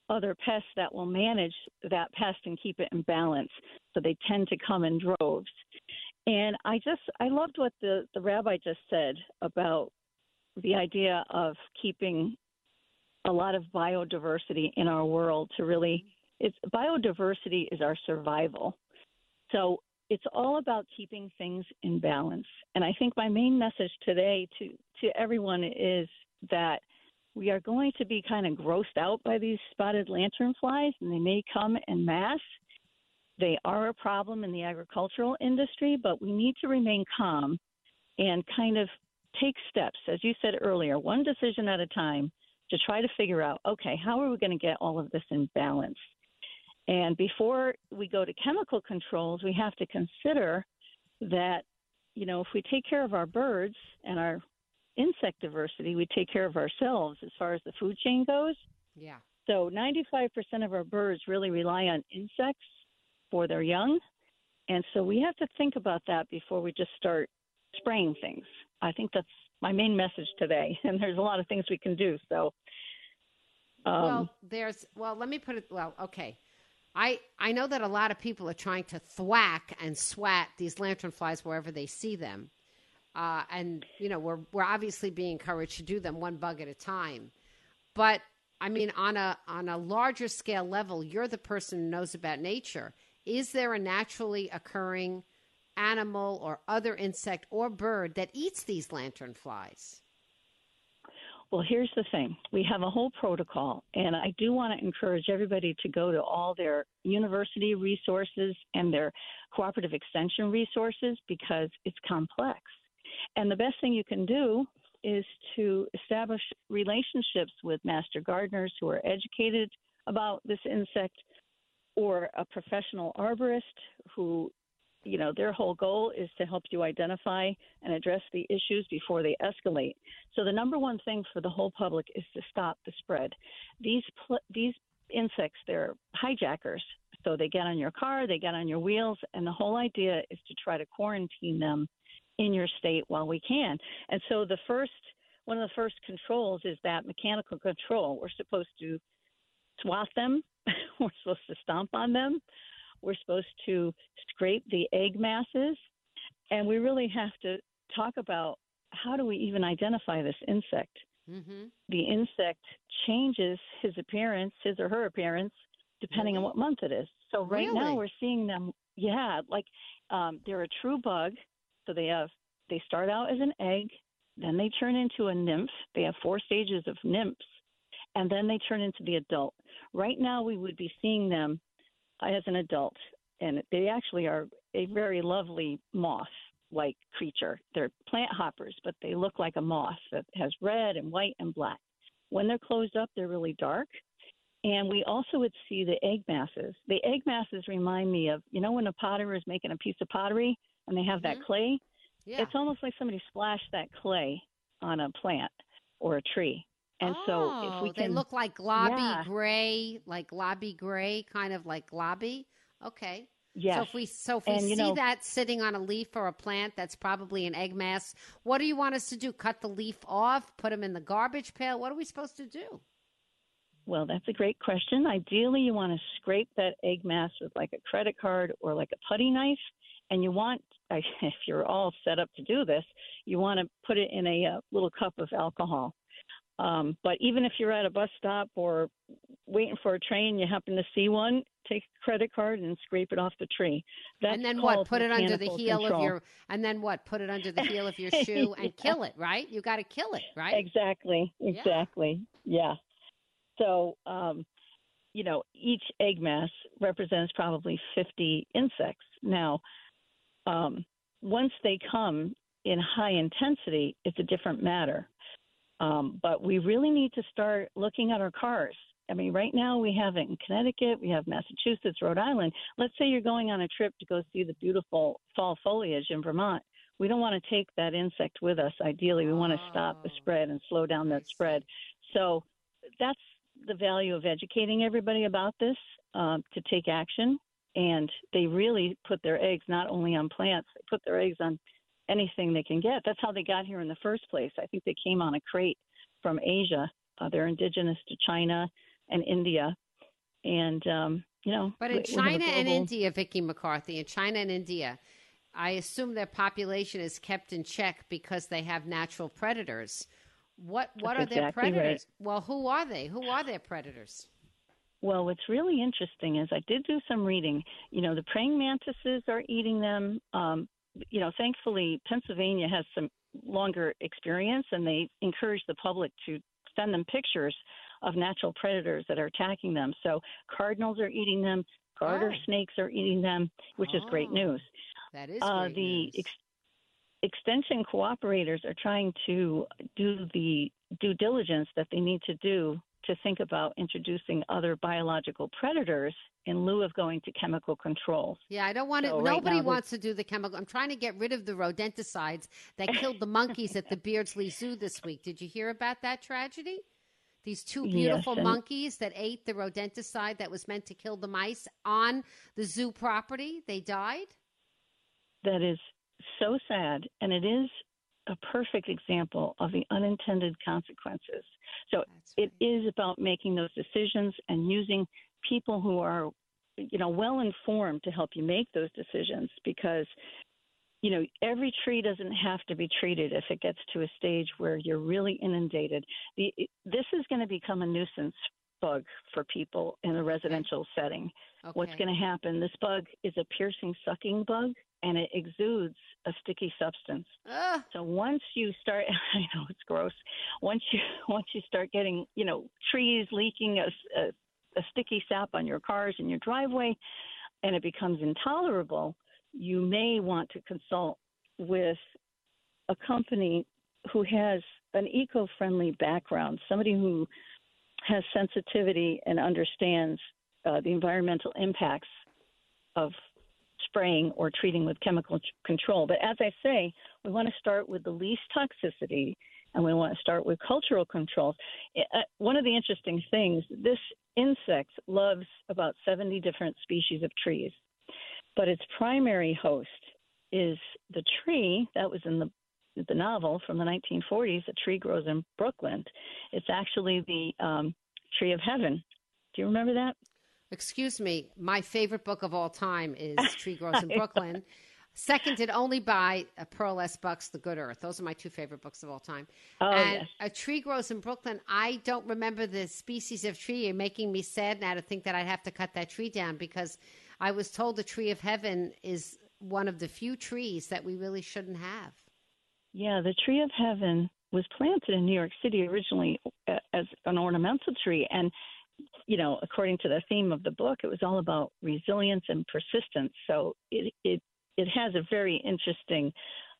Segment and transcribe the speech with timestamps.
[0.08, 1.54] other pests that will manage
[1.90, 3.50] that pest and keep it in balance.
[3.94, 5.50] So they tend to come in droves.
[6.26, 9.90] And I just I loved what the, the rabbi just said about
[10.62, 12.36] the idea of keeping
[13.24, 16.04] a lot of biodiversity in our world to really
[16.40, 18.76] it's biodiversity is our survival.
[19.52, 19.78] So
[20.12, 22.46] it's all about keeping things in balance.
[22.74, 24.68] And I think my main message today to,
[25.00, 26.06] to everyone is
[26.50, 26.80] that
[27.34, 31.18] we are going to be kind of grossed out by these spotted lanternflies, and they
[31.18, 32.38] may come en masse.
[33.40, 37.58] They are a problem in the agricultural industry, but we need to remain calm
[38.18, 38.90] and kind of
[39.40, 42.30] take steps, as you said earlier, one decision at a time
[42.68, 45.22] to try to figure out okay, how are we going to get all of this
[45.30, 45.96] in balance?
[46.88, 50.64] And before we go to chemical controls, we have to consider
[51.20, 51.62] that,
[52.14, 54.40] you know, if we take care of our birds and our
[54.96, 58.56] insect diversity, we take care of ourselves as far as the food chain goes.
[58.96, 59.16] Yeah.
[59.46, 60.28] So 95%
[60.64, 62.66] of our birds really rely on insects
[63.30, 63.98] for their young.
[64.68, 67.28] And so we have to think about that before we just start
[67.76, 68.44] spraying things.
[68.80, 69.26] I think that's
[69.60, 70.78] my main message today.
[70.84, 72.18] And there's a lot of things we can do.
[72.28, 72.52] So,
[73.84, 76.36] um, well, there's, well, let me put it, well, okay.
[76.94, 80.74] I, I know that a lot of people are trying to thwack and swat these
[80.74, 82.50] lanternflies wherever they see them.
[83.14, 86.68] Uh, and, you know, we're, we're obviously being encouraged to do them one bug at
[86.68, 87.30] a time.
[87.94, 88.20] But,
[88.60, 92.40] I mean, on a, on a larger scale level, you're the person who knows about
[92.40, 92.92] nature.
[93.24, 95.22] Is there a naturally occurring
[95.76, 100.01] animal or other insect or bird that eats these lanternflies?
[101.52, 105.26] Well, here's the thing we have a whole protocol, and I do want to encourage
[105.28, 109.12] everybody to go to all their university resources and their
[109.54, 112.58] cooperative extension resources because it's complex.
[113.36, 114.64] And the best thing you can do
[115.04, 115.26] is
[115.56, 116.40] to establish
[116.70, 119.70] relationships with master gardeners who are educated
[120.06, 121.16] about this insect
[121.96, 123.60] or a professional arborist
[124.16, 124.50] who
[125.04, 127.50] you know, their whole goal is to help you identify
[127.82, 129.94] and address the issues before they escalate.
[130.34, 133.32] So the number one thing for the whole public is to stop the spread.
[133.80, 134.74] These pl- these
[135.10, 136.82] insects, they're hijackers.
[137.24, 140.22] So they get on your car, they get on your wheels, and the whole idea
[140.30, 141.88] is to try to quarantine them
[142.38, 143.78] in your state while we can.
[144.08, 144.90] And so the first
[145.44, 148.18] one of the first controls is that mechanical control.
[148.20, 148.98] We're supposed to
[149.80, 150.42] swat them.
[151.00, 152.40] We're supposed to stomp on them.
[153.02, 153.92] We're supposed to
[154.30, 155.76] scrape the egg masses.
[156.50, 157.56] And we really have to
[157.94, 158.58] talk about
[158.90, 160.96] how do we even identify this insect?
[161.30, 161.64] Mm-hmm.
[161.88, 162.60] The insect
[163.06, 165.52] changes his appearance, his or her appearance,
[166.00, 166.38] depending really?
[166.38, 167.08] on what month it is.
[167.30, 167.74] So right really?
[167.74, 169.64] now we're seeing them, yeah, like
[170.10, 171.32] um, they're a true bug.
[171.86, 172.28] So they have
[172.70, 173.88] they start out as an egg,
[174.36, 175.70] then they turn into a nymph.
[175.94, 177.44] They have four stages of nymphs,
[178.14, 179.54] and then they turn into the adult.
[179.92, 181.60] Right now we would be seeing them
[182.22, 182.96] as an adult.
[183.40, 186.26] and they actually are a very lovely moth
[186.70, 187.60] like creature.
[187.74, 191.54] They're plant hoppers, but they look like a moth that has red and white and
[191.54, 191.78] black.
[192.30, 193.88] When they're closed up, they're really dark.
[194.64, 196.74] And we also would see the egg masses.
[196.86, 199.96] The egg masses remind me of, you know, when a potter is making a piece
[200.00, 201.40] of pottery and they have mm-hmm.
[201.40, 201.78] that clay?
[202.24, 202.42] Yeah.
[202.42, 204.40] It's almost like somebody splashed that clay
[204.80, 205.50] on a plant
[205.98, 206.64] or a tree.
[207.02, 209.24] And oh, so if we oh, can, they look like globby yeah.
[209.24, 212.44] gray, like globby gray, kind of like globby.
[212.86, 213.26] Okay.
[213.54, 213.76] Yes.
[213.76, 216.28] So if we so if we and, see know, that sitting on a leaf or
[216.28, 218.14] a plant, that's probably an egg mass.
[218.44, 219.32] What do you want us to do?
[219.32, 220.56] Cut the leaf off?
[220.56, 221.78] Put them in the garbage pail?
[221.78, 222.80] What are we supposed to do?
[223.84, 225.06] Well, that's a great question.
[225.06, 228.90] Ideally, you want to scrape that egg mass with like a credit card or like
[228.92, 229.58] a putty knife,
[230.10, 232.84] and you want, if you're all set up to do this,
[233.24, 235.94] you want to put it in a, a uh, little cup of alcohol.
[236.62, 238.88] Um, but even if you're at a bus stop or
[239.46, 243.08] waiting for a train, you happen to see one, take a credit card and scrape
[243.10, 243.84] it off the tree.
[244.20, 244.86] That's and then what?
[244.86, 246.00] Put it under the heel control.
[246.00, 246.22] of your.
[246.50, 247.04] And then what?
[247.04, 248.82] Put it under the heel of your shoe and yeah.
[248.92, 249.12] kill it.
[249.16, 249.48] Right?
[249.48, 250.22] You got to kill it.
[250.36, 250.54] Right?
[250.56, 251.32] Exactly.
[251.40, 252.20] Exactly.
[252.44, 252.60] Yeah.
[252.60, 252.74] yeah.
[253.58, 254.46] So, um,
[255.14, 256.48] you know, each egg mass
[256.80, 259.04] represents probably 50 insects.
[259.24, 259.60] Now,
[260.46, 260.84] um,
[261.22, 265.08] once they come in high intensity, it's a different matter.
[265.82, 268.76] Um, but we really need to start looking at our cars.
[269.10, 272.52] I mean, right now we have it in Connecticut, we have Massachusetts, Rhode Island.
[272.78, 276.22] Let's say you're going on a trip to go see the beautiful fall foliage in
[276.22, 276.62] Vermont.
[277.00, 278.72] We don't want to take that insect with us.
[278.80, 280.16] Ideally, we want to stop the oh.
[280.18, 281.64] spread and slow down that spread.
[282.14, 282.44] So
[283.00, 283.18] that's
[283.66, 285.76] the value of educating everybody about this
[286.14, 287.38] um, to take action.
[287.74, 291.58] And they really put their eggs not only on plants, they put their eggs on
[292.08, 293.02] anything they can get.
[293.04, 294.52] That's how they got here in the first place.
[294.58, 295.78] I think they came on a crate
[296.22, 296.90] from Asia.
[297.20, 298.68] Uh, they're indigenous to China
[299.10, 299.74] and India,
[300.44, 301.72] and um, you know.
[301.78, 302.54] But in we, China global...
[302.54, 304.98] and India, Vicki McCarthy, in China and India,
[305.54, 310.06] I assume their population is kept in check because they have natural predators.
[310.56, 312.06] What what That's are their exactly predators?
[312.20, 312.26] Right.
[312.26, 313.06] Well, who are they?
[313.06, 314.28] Who are their predators?
[315.02, 317.62] Well, what's really interesting is I did do some reading.
[317.90, 320.20] You know, the praying mantises are eating them.
[320.32, 320.68] Um,
[321.10, 323.08] you know, thankfully, Pennsylvania has some
[323.46, 326.38] longer experience, and they encourage the public to
[326.76, 327.56] send them pictures
[328.02, 329.92] of natural predators that are attacking them.
[330.02, 330.20] So
[330.54, 331.64] cardinals are eating them,
[331.98, 332.38] garter oh.
[332.46, 333.98] snakes are eating them, which oh.
[333.98, 334.60] is great news.
[335.12, 336.10] That is uh, the.
[336.16, 336.30] Ex-
[337.24, 339.64] extension cooperators are trying to
[339.96, 345.50] do the due diligence that they need to do to think about introducing other biological
[345.58, 346.14] predators
[346.46, 348.38] in lieu of going to chemical controls.
[348.48, 349.10] Yeah, I don't want to.
[349.10, 350.58] So right nobody wants to do the chemical.
[350.58, 354.50] I'm trying to get rid of the rodenticides that killed the monkeys at the Beardsley
[354.50, 355.22] Zoo this week.
[355.22, 356.80] Did you hear about that tragedy?
[357.44, 361.26] These two beautiful yes, monkeys that ate the rodenticide that was meant to kill the
[361.26, 362.22] mice on
[362.56, 364.26] the zoo property, they died.
[365.42, 365.78] That is
[366.38, 367.68] so sad, and it is
[368.28, 371.44] a perfect example of the unintended consequences.
[371.90, 372.06] So right.
[372.36, 375.06] it is about making those decisions and using
[375.48, 376.30] people who are,
[376.76, 380.06] you know, well informed to help you make those decisions because
[381.02, 384.46] you know, every tree doesn't have to be treated if it gets to a stage
[384.58, 386.04] where you're really inundated.
[386.36, 386.54] The,
[386.86, 388.36] this is going to become a nuisance
[388.80, 391.28] bug for people in a residential setting.
[391.64, 391.72] Okay.
[391.74, 392.60] What's going to happen?
[392.60, 397.26] This bug is a piercing, sucking bug, and it exudes a sticky substance.
[397.50, 397.80] Ugh.
[397.92, 399.04] So once you start,
[399.34, 400.12] I know it's gross.
[400.60, 404.28] Once you once you start getting, you know, trees leaking a, a,
[404.78, 406.96] a sticky sap on your cars and your driveway,
[407.62, 409.14] and it becomes intolerable,
[409.52, 411.18] you may want to consult
[411.58, 411.98] with
[412.88, 413.66] a company
[414.12, 414.60] who has
[414.94, 417.26] an eco-friendly background, somebody who
[418.06, 420.20] has sensitivity and understands
[420.66, 422.08] uh, the environmental impacts
[422.96, 423.12] of
[423.86, 426.06] spraying or treating with chemical control.
[426.06, 426.92] But as I say,
[427.24, 429.34] we want to start with the least toxicity
[429.74, 431.56] and we want to start with cultural controls.
[432.38, 433.98] One of the interesting things, this
[434.36, 437.72] insect loves about 70 different species of trees,
[438.56, 439.88] but its primary host
[440.52, 440.76] is
[441.14, 442.50] the tree that was in the
[443.08, 446.04] the novel from the 1940s, A Tree Grows in Brooklyn.
[446.52, 447.94] It's actually the um,
[448.38, 449.02] Tree of Heaven.
[449.54, 450.14] Do you remember that?
[450.72, 451.50] Excuse me.
[451.58, 454.62] My favorite book of all time is Tree Grows in Brooklyn.
[455.14, 457.18] Seconded only by Pearl S.
[457.18, 458.00] Buck's The Good Earth.
[458.00, 459.46] Those are my two favorite books of all time.
[459.82, 460.28] Oh, and yes.
[460.40, 461.60] A Tree Grows in Brooklyn.
[461.68, 463.84] I don't remember the species of tree.
[463.84, 466.56] You're making me sad now to think that I'd have to cut that tree down
[466.56, 466.96] because
[467.38, 471.16] I was told the Tree of Heaven is one of the few trees that we
[471.16, 472.12] really shouldn't have.
[472.94, 477.36] Yeah, the Tree of Heaven was planted in New York City originally uh, as an
[477.36, 478.50] ornamental tree, and
[479.26, 482.64] you know, according to the theme of the book, it was all about resilience and
[482.66, 483.32] persistence.
[483.46, 484.40] So it it
[484.76, 486.32] it has a very interesting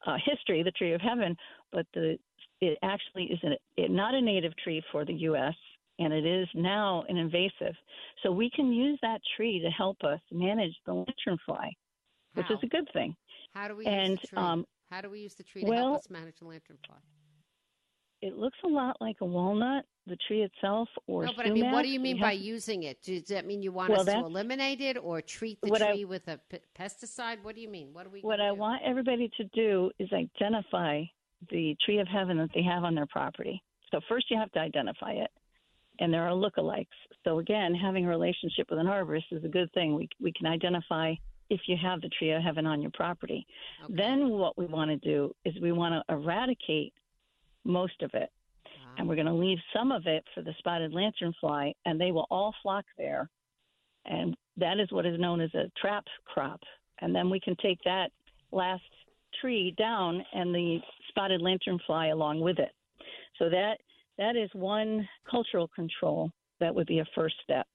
[0.07, 1.37] uh, history, the tree of heaven,
[1.73, 2.19] but the
[2.61, 5.55] it actually is a, it, not a native tree for the U.S.
[5.99, 7.75] and it is now an invasive.
[8.23, 11.71] So we can use that tree to help us manage the lanternfly,
[12.35, 13.15] which is a good thing.
[13.53, 14.39] How do we And, use the tree?
[14.39, 17.01] um, How do we use the tree to well- help us manage the lanternfly?
[18.21, 21.71] It looks a lot like a walnut, the tree itself, or No, but I mean,
[21.71, 23.01] what do you mean by using it?
[23.03, 25.93] Does that mean you want Well, us to eliminate it or treat the What I-
[25.93, 27.43] tree with a p- pesticide?
[27.43, 27.93] What do you mean?
[27.93, 28.21] What do we?
[28.21, 28.55] What I do?
[28.57, 31.05] want everybody to do is identify
[31.51, 33.63] the tree of heaven that they have on their property.
[33.91, 35.31] So first you have to identify it.
[36.01, 36.87] And there are lookalikes.
[37.23, 39.95] So again, having a relationship with an arborist is a good thing.
[39.95, 41.15] We we can identify
[41.51, 43.47] if you have the tree of heaven on your property.
[43.85, 43.95] Okay.
[43.95, 46.95] Then what we want to do is we want to eradicate
[47.65, 48.31] most of it.
[49.03, 52.29] And we're going to leave some of it for the spotted lanternfly, and they will
[52.31, 53.29] all flock there.
[54.05, 56.61] And that is what is known as a trap crop.
[57.01, 58.13] And then we can take that
[58.53, 58.85] last
[59.41, 60.79] tree down and the
[61.09, 62.71] spotted lanternfly along with it.
[63.41, 63.79] So that
[64.19, 66.31] that is one cultural control
[66.61, 67.67] that would be a first step.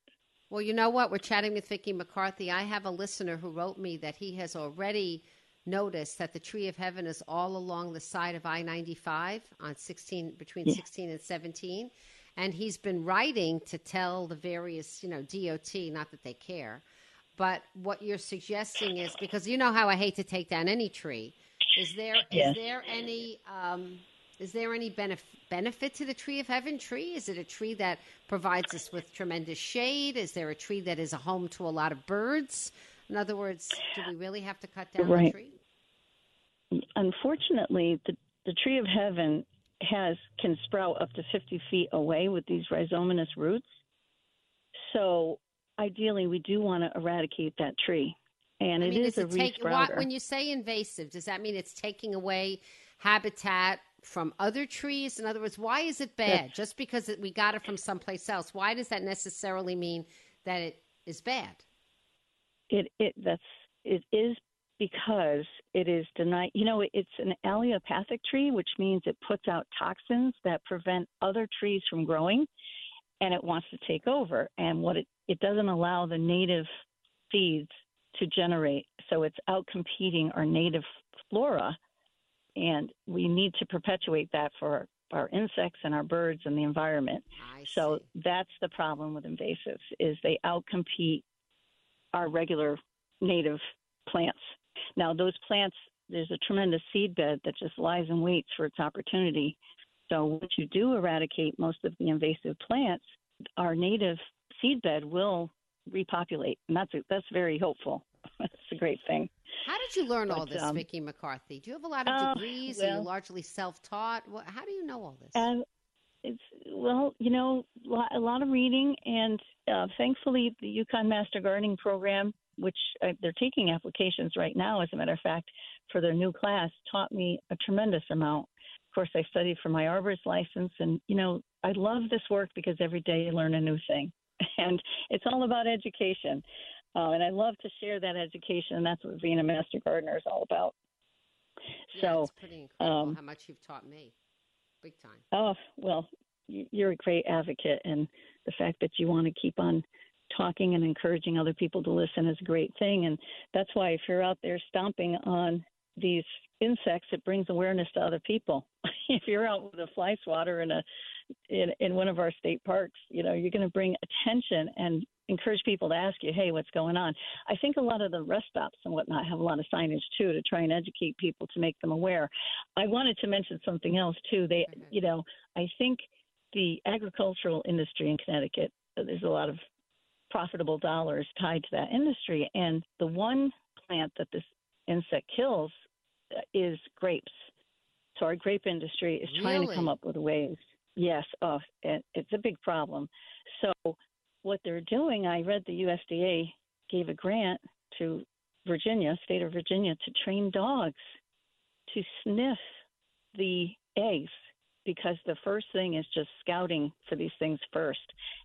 [0.50, 1.12] Well, you know what?
[1.12, 2.52] We're chatting with Vicki McCarthy.
[2.52, 5.24] I have a listener who wrote me that he has already
[5.68, 10.32] noticed that the tree of heaven is all along the side of I-95 on 16
[10.32, 10.74] between Yeah.
[10.76, 11.92] 16 and 17,
[12.38, 16.82] and he's been writing to tell the various, you know, DOT, not that they care,
[17.36, 20.90] but what you're suggesting is because you know how I hate to take down any
[20.90, 21.34] tree.
[21.78, 22.56] Is there is Yes.
[22.56, 24.00] there any um,
[24.40, 27.16] is there any benef- benefit to the tree of heaven tree?
[27.16, 30.16] Is it a tree that provides us with tremendous shade?
[30.18, 32.72] Is there a tree that is a home to a lot of birds?
[33.10, 35.32] In other words, do we really have to cut down the Right.
[35.32, 35.54] tree?
[36.96, 39.46] Unfortunately, the, the tree of heaven
[39.82, 43.68] has can sprout up to 50 feet away with these rhizomatous roots.
[44.94, 45.40] So
[45.80, 48.16] ideally, we do want to eradicate that tree.
[48.60, 51.12] And I it mean, is does a it take what, when you say invasive?
[51.12, 52.62] Does that mean it's taking away
[52.98, 55.20] habitat from other trees?
[55.20, 56.54] In other words, why is it bad?
[56.54, 60.06] Just because it, we got it from someplace else, why does that necessarily mean
[60.44, 61.56] that it is bad?
[62.70, 63.42] It it that's
[63.84, 64.36] it is
[64.80, 66.52] because it is denied.
[66.54, 71.48] You know, it's an allelopathic tree, which means it puts out toxins that prevent other
[71.60, 72.46] trees from growing,
[73.22, 74.48] and it wants to take over.
[74.58, 76.66] And what it it doesn't allow the native
[77.32, 77.70] seeds
[78.16, 80.84] to generate, so it's out competing our native
[81.30, 81.78] flora,
[82.56, 87.24] and we need to perpetuate that for our insects and our birds and the environment.
[87.74, 91.24] So that's the problem with invasives is they outcompete
[92.14, 92.78] our regular
[93.22, 93.60] native
[94.10, 94.40] plants.
[94.96, 95.76] Now those plants
[96.10, 99.58] there's a tremendous seed bed that just lies and waits for its opportunity.
[100.10, 103.04] So once you do eradicate most of the invasive plants,
[103.58, 104.18] our native
[104.62, 105.52] seed bed will
[105.92, 108.06] repopulate, and that's that's very hopeful.
[108.40, 109.30] that's a great thing.
[109.66, 111.60] How did you learn all this, um, Vicki McCarthy?
[111.60, 112.82] Do you have a lot of uh, degrees?
[112.82, 114.24] Are you well- largely self-taught?
[114.46, 115.32] How do you know all this?
[115.36, 115.64] And
[116.28, 116.44] it's
[116.74, 117.66] well, you know,
[118.14, 119.42] a lot of reading, and
[119.72, 124.90] uh, thankfully, the UConn Master Gardening Program, which uh, they're taking applications right now, as
[124.94, 125.50] a matter of fact,
[125.92, 128.48] for their new class, taught me a tremendous amount.
[128.90, 132.50] Of course, I studied for my arborist license, and you know, I love this work
[132.56, 134.12] because every day you learn a new thing,
[134.58, 136.44] and it's all about education.
[136.96, 140.18] Uh, and I love to share that education, and that's what being a master gardener
[140.18, 140.74] is all about.
[141.94, 144.14] yeah, so, it's pretty incredible um, how much you've taught me.
[144.84, 145.20] Big time.
[145.32, 146.08] Oh, well,
[146.48, 148.08] you're a great advocate, and
[148.46, 149.84] the fact that you want to keep on
[150.36, 153.06] talking and encouraging other people to listen is a great thing.
[153.06, 153.18] And
[153.54, 155.64] that's why if you're out there stomping on
[155.96, 156.24] these
[156.60, 158.66] insects, it brings awareness to other people.
[159.10, 160.84] if you're out with a fly swatter in a
[161.50, 165.06] in, in one of our state parks, you know, you're going to bring attention and
[165.30, 167.14] encourage people to ask you, hey, what's going on?
[167.50, 170.02] I think a lot of the rest stops and whatnot have a lot of signage
[170.18, 172.30] too to try and educate people to make them aware.
[172.78, 174.48] I wanted to mention something else too.
[174.48, 174.86] They, Mhm.
[174.90, 175.24] you know,
[175.56, 176.00] I think
[176.54, 179.60] the agricultural industry in Connecticut, uh, there's a lot of
[180.30, 182.50] profitable dollars tied to that industry.
[182.56, 183.52] And the one
[183.88, 184.44] plant that this
[184.88, 185.72] insect kills
[186.36, 187.32] uh, is grapes.
[188.18, 190.58] So our grape industry is trying to come up with ways.
[190.98, 193.08] Yes, oh, it, it's a big problem.
[193.62, 193.96] So
[194.42, 196.52] what they're doing, I read the USDA
[196.90, 197.62] gave a grant
[198.00, 198.24] to
[198.66, 200.96] Virginia, state of Virginia, to train dogs
[201.94, 202.58] to sniff
[203.38, 204.32] the eggs
[204.88, 208.00] because the first thing is just scouting for these things first.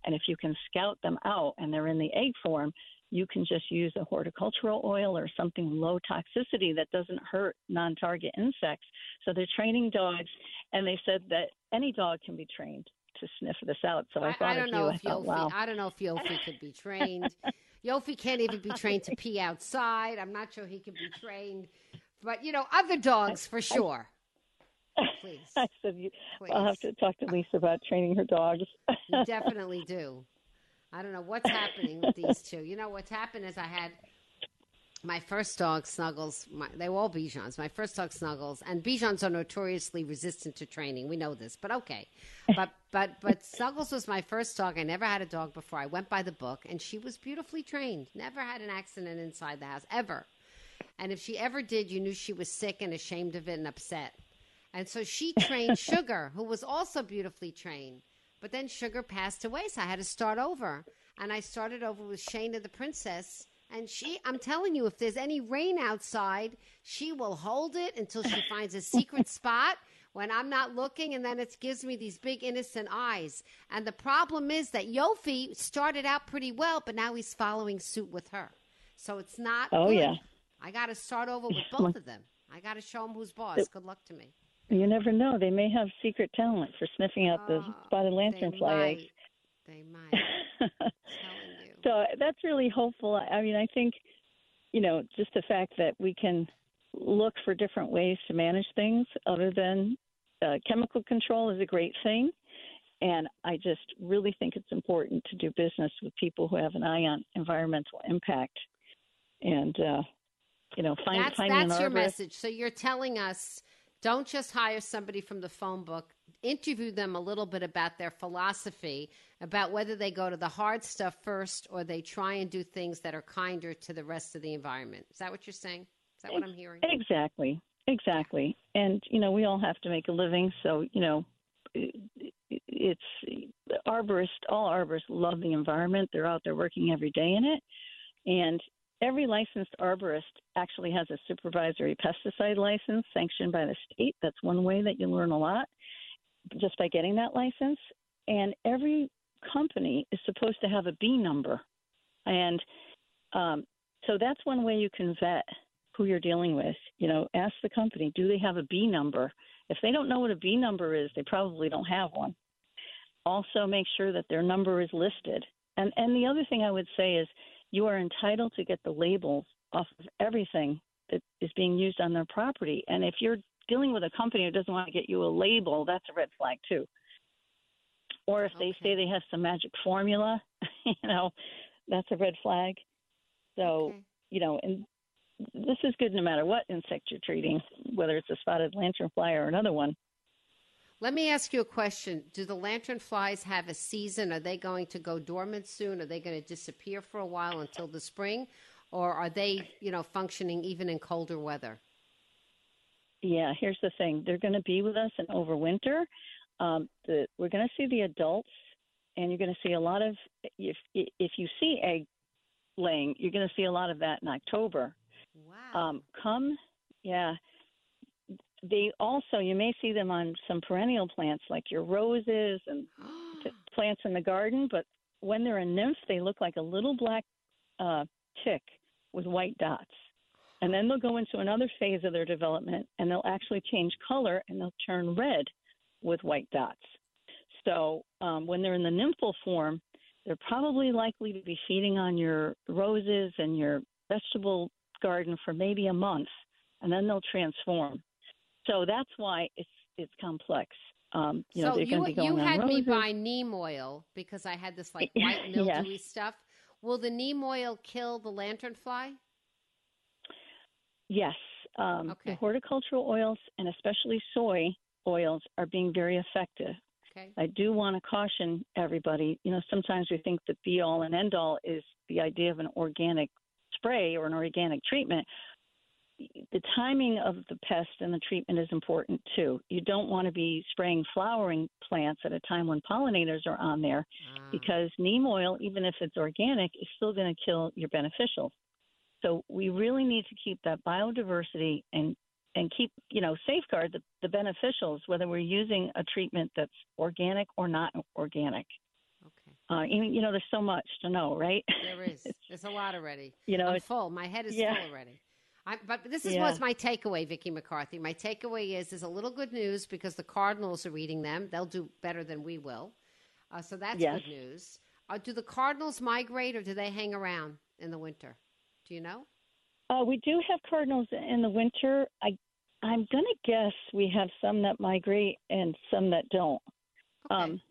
[0.05, 2.71] And if you can scout them out and they're in the egg form,
[3.09, 7.95] you can just use a horticultural oil or something low toxicity that doesn't hurt non
[7.95, 8.85] target insects.
[9.23, 10.29] So they're training dogs,
[10.73, 12.89] and they said that any dog can be trained.
[13.19, 14.05] to sniff this out.
[14.13, 14.95] So I, I, thought I don't know you.
[14.95, 15.25] if I thought, Yofi.
[15.25, 15.49] wow.
[15.53, 17.33] I don't know if Yofi could be trained.
[17.85, 20.17] Yofi can't even be trained to pee outside.
[20.17, 21.67] I'm not sure he can be trained,
[22.23, 24.09] but you know, other dogs for sure.
[25.21, 26.51] Please, I said you, please.
[26.53, 28.63] I'll have to talk to uh, Lisa about training her dogs.
[29.09, 30.23] You definitely do.
[30.91, 32.59] I don't know what's happening with these two.
[32.59, 33.91] You know what's happened is I had
[35.03, 36.47] my first dog Snuggles.
[36.51, 37.57] My, they were all Bichons.
[37.57, 41.09] My first dog Snuggles, and Bichons are notoriously resistant to training.
[41.09, 42.07] We know this, but okay.
[42.55, 44.79] But but but Snuggles was my first dog.
[44.79, 45.79] I never had a dog before.
[45.79, 48.07] I went by the book, and she was beautifully trained.
[48.15, 50.25] Never had an accident inside the house ever.
[50.97, 53.67] And if she ever did, you knew she was sick and ashamed of it and
[53.67, 54.13] upset.
[54.73, 58.01] And so she trained Sugar, who was also beautifully trained.
[58.41, 60.85] But then Sugar passed away, so I had to start over.
[61.19, 63.47] And I started over with Shayna the princess.
[63.73, 68.21] And she, I'm telling you, if there's any rain outside, she will hold it until
[68.23, 69.77] she finds a secret spot
[70.13, 71.15] when I'm not looking.
[71.15, 73.43] And then it gives me these big innocent eyes.
[73.71, 78.11] And the problem is that Yofi started out pretty well, but now he's following suit
[78.11, 78.51] with her.
[78.95, 79.69] So it's not.
[79.71, 79.97] Oh, good.
[79.97, 80.13] yeah.
[80.61, 82.21] I got to start over with both of them.
[82.53, 83.67] I got to show them who's boss.
[83.67, 84.33] Good luck to me.
[84.69, 88.17] You never know; they may have secret talent for sniffing out the Oh, spotted they
[88.17, 89.01] lanternfly eggs.
[89.01, 89.09] might.
[89.67, 90.91] They might.
[91.85, 92.13] I'm telling you.
[92.13, 93.15] so that's really hopeful.
[93.15, 93.93] I mean, I think,
[94.71, 96.47] you know, just the fact that we can
[96.93, 99.97] look for different ways to manage things other than
[100.45, 102.31] uh, chemical control is a great thing.
[103.01, 106.83] And I just really think it's important to do business with people who have an
[106.83, 108.57] eye on environmental impact.
[109.41, 110.01] And, uh,
[110.77, 112.33] you know, find, that's finding that's your message.
[112.33, 113.61] So you're telling us
[114.03, 116.13] don't just hire somebody from the phone book.
[116.43, 120.83] Interview them a little bit about their philosophy, about whether they go to the hard
[120.83, 124.41] stuff first or they try and do things that are kinder to the rest of
[124.41, 125.05] the environment.
[125.09, 125.81] Is that what you're saying?
[125.81, 126.81] Is that what I'm hearing?
[126.83, 128.57] Exactly, exactly.
[128.75, 131.25] And you know, we all have to make a living, so you know,
[131.73, 133.01] it's
[133.87, 134.27] arborists.
[134.49, 136.09] All arborists love the environment.
[136.11, 137.63] They're out there working every day in it,
[138.29, 138.61] and
[139.03, 140.21] every licensed arborist
[140.55, 144.15] actually has a supervisory pesticide license sanctioned by the state.
[144.21, 145.67] That's one way that you learn a lot
[146.59, 147.79] just by getting that license.
[148.27, 149.09] And every
[149.51, 151.59] company is supposed to have a B number,
[152.25, 152.61] and
[153.33, 153.65] um,
[154.07, 155.43] so that's one way you can vet
[155.97, 156.75] who you're dealing with.
[156.99, 159.31] You know, ask the company, do they have a B number?
[159.69, 162.33] If they don't know what a B number is, they probably don't have one.
[163.25, 165.43] Also, make sure that their number is listed.
[165.75, 167.27] And and the other thing I would say is
[167.73, 172.13] you are entitled to get the labels off of everything that is being used on
[172.13, 172.83] their property.
[172.87, 175.83] And if you're dealing with a company who doesn't want to get you a label,
[175.83, 176.85] that's a red flag too.
[178.27, 180.41] Or if they say they have some magic formula,
[180.85, 181.31] you know,
[181.87, 182.75] that's a red flag.
[183.57, 183.99] So Okay.
[184.29, 184.85] you know, and
[185.53, 187.59] this is good no matter what insect you're treating,
[187.95, 189.95] whether it's a spotted lanternfly or another one.
[191.03, 192.23] Let me ask you a question.
[192.31, 194.31] Do the lantern flies have a season?
[194.31, 195.99] Are they going to go dormant soon?
[196.01, 198.47] Are they going to disappear for a while until the spring?
[198.89, 201.81] Or are they, you know, functioning even in colder weather?
[203.21, 206.05] Yeah, here's the thing: they're going to be with us and overwinter.
[206.61, 208.47] Um, the, we're going to see the adults,
[209.17, 210.15] and you're going to see a lot of
[210.57, 212.05] if if you see egg
[212.77, 214.95] laying, you're going to see a lot of that in October.
[215.35, 215.89] Wow.
[215.89, 216.57] Um, come,
[217.03, 217.33] yeah.
[218.69, 222.85] They also you may see them on some perennial plants like your roses and
[223.75, 224.85] plants in the garden, but
[225.19, 227.23] when they're a nymph, they look like a little black
[227.79, 228.05] uh,
[228.43, 228.61] tick
[229.13, 229.91] with white dots.
[230.61, 234.41] And then they'll go into another phase of their development and they'll actually change color
[234.47, 235.45] and they'll turn red
[236.01, 236.79] with white dots.
[237.65, 239.81] So um, when they're in the nymphal form,
[240.25, 244.69] they're probably likely to be feeding on your roses and your vegetable
[245.01, 246.29] garden for maybe a month,
[246.81, 248.01] and then they'll transform.
[248.65, 250.69] So that's why it's it's complex.
[251.13, 253.53] Um, you know, so they're you going to be going you had me buy neem
[253.53, 255.85] oil because I had this like white Yes.
[256.03, 256.33] stuff.
[256.81, 259.13] Will the neem oil kill the lanternfly?
[261.09, 261.35] Yes,
[261.77, 264.69] um, the horticultural oils and especially soy
[265.07, 266.75] oils are being very effective.
[267.15, 267.31] Okay.
[267.37, 269.39] I do want to caution everybody.
[269.43, 272.59] You know, sometimes we think the be all and end all is the idea of
[272.59, 273.29] an organic
[273.75, 275.27] spray or an organic treatment.
[276.51, 279.59] The timing of the pest and the treatment is important too.
[279.69, 283.81] You don't want to be spraying flowering plants at a time when pollinators are on
[283.81, 284.05] there
[284.37, 284.49] Ah.
[284.51, 288.51] because neem oil, even if it's organic, is still going to kill your beneficials.
[289.21, 292.15] So we really need to keep that biodiversity and
[292.55, 297.47] and keep you know safeguard the, the beneficials whether we're using a treatment that's organic
[297.57, 298.65] or not organic.
[299.25, 299.55] okay.
[299.69, 301.63] Uh, even, you know, there's so much to know, right?
[301.83, 302.27] There is.
[302.49, 303.33] There's a lot already.
[303.47, 304.09] You know, I'm it's- full.
[304.09, 304.75] My head is yeah.
[304.75, 305.19] full already.
[305.65, 306.41] I, but this is Yeah.
[306.41, 307.97] was my takeaway, Vicky McCarthy.
[307.97, 311.47] My takeaway is is a little good news because the Cardinals are reading them.
[311.51, 312.93] They'll do better than we will.
[313.51, 314.21] Uh, so that's Yes.
[314.21, 314.79] good news.
[315.09, 318.37] Uh, do the cardinals migrate or do they hang around in the winter?
[318.85, 319.27] Do you know?
[319.89, 322.07] Uh, we do have cardinals in the winter.
[322.21, 322.37] I,
[322.81, 326.61] I'm going to guess we have some that migrate and some that don't.
[327.31, 327.43] Okay.
[327.43, 327.61] Um,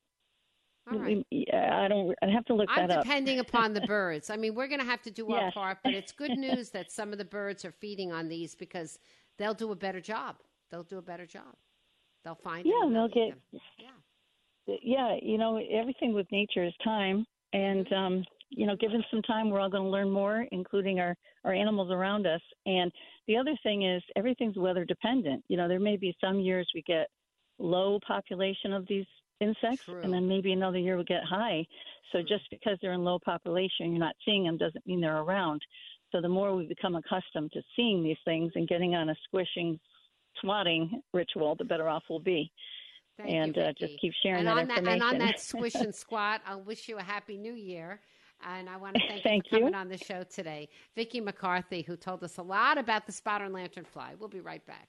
[0.90, 1.24] All right.
[1.52, 2.14] I don't.
[2.22, 3.04] I have to look I'm that up.
[3.04, 4.30] depending upon the birds.
[4.30, 6.90] I mean, we're going to have to do our part, but it's good news that
[6.90, 8.98] some of the birds are feeding on these because
[9.38, 10.36] they'll do a better job.
[10.70, 11.54] They'll do a better job.
[12.24, 13.60] They'll find Yeah, them and they'll they'll get- them.
[14.66, 14.76] Yeah.
[14.82, 17.94] yeah, you know, everything with nature is time, and Mm-hmm.
[17.94, 21.14] um, you know, given some time, we're all going to learn more, including our
[21.44, 22.40] our animals around us.
[22.66, 22.92] And
[23.26, 25.42] the other thing is, everything's weather dependent.
[25.48, 27.06] You know, there may be some years we get
[27.58, 29.06] low population of these
[29.42, 30.00] insects, True.
[30.02, 31.66] and then maybe another year we get high.
[32.12, 32.28] So True.
[32.28, 35.62] just because they're in low population, you're not seeing them, doesn't mean they're around.
[36.12, 39.80] So the more we become accustomed to seeing these things and getting on a squishing,
[40.40, 42.50] swatting ritual, the better off we'll be.
[43.16, 45.02] Thank and you, uh, just keep sharing and that on that, information.
[45.02, 48.00] and on that squish and squat, I'll wish you a happy new year.
[48.44, 49.78] And I want to thank, Thank you for coming you.
[49.78, 50.68] on the show today.
[50.96, 54.18] Vicki McCarthy, who told us a lot about the spotter and lanternfly.
[54.18, 54.88] We'll be right back.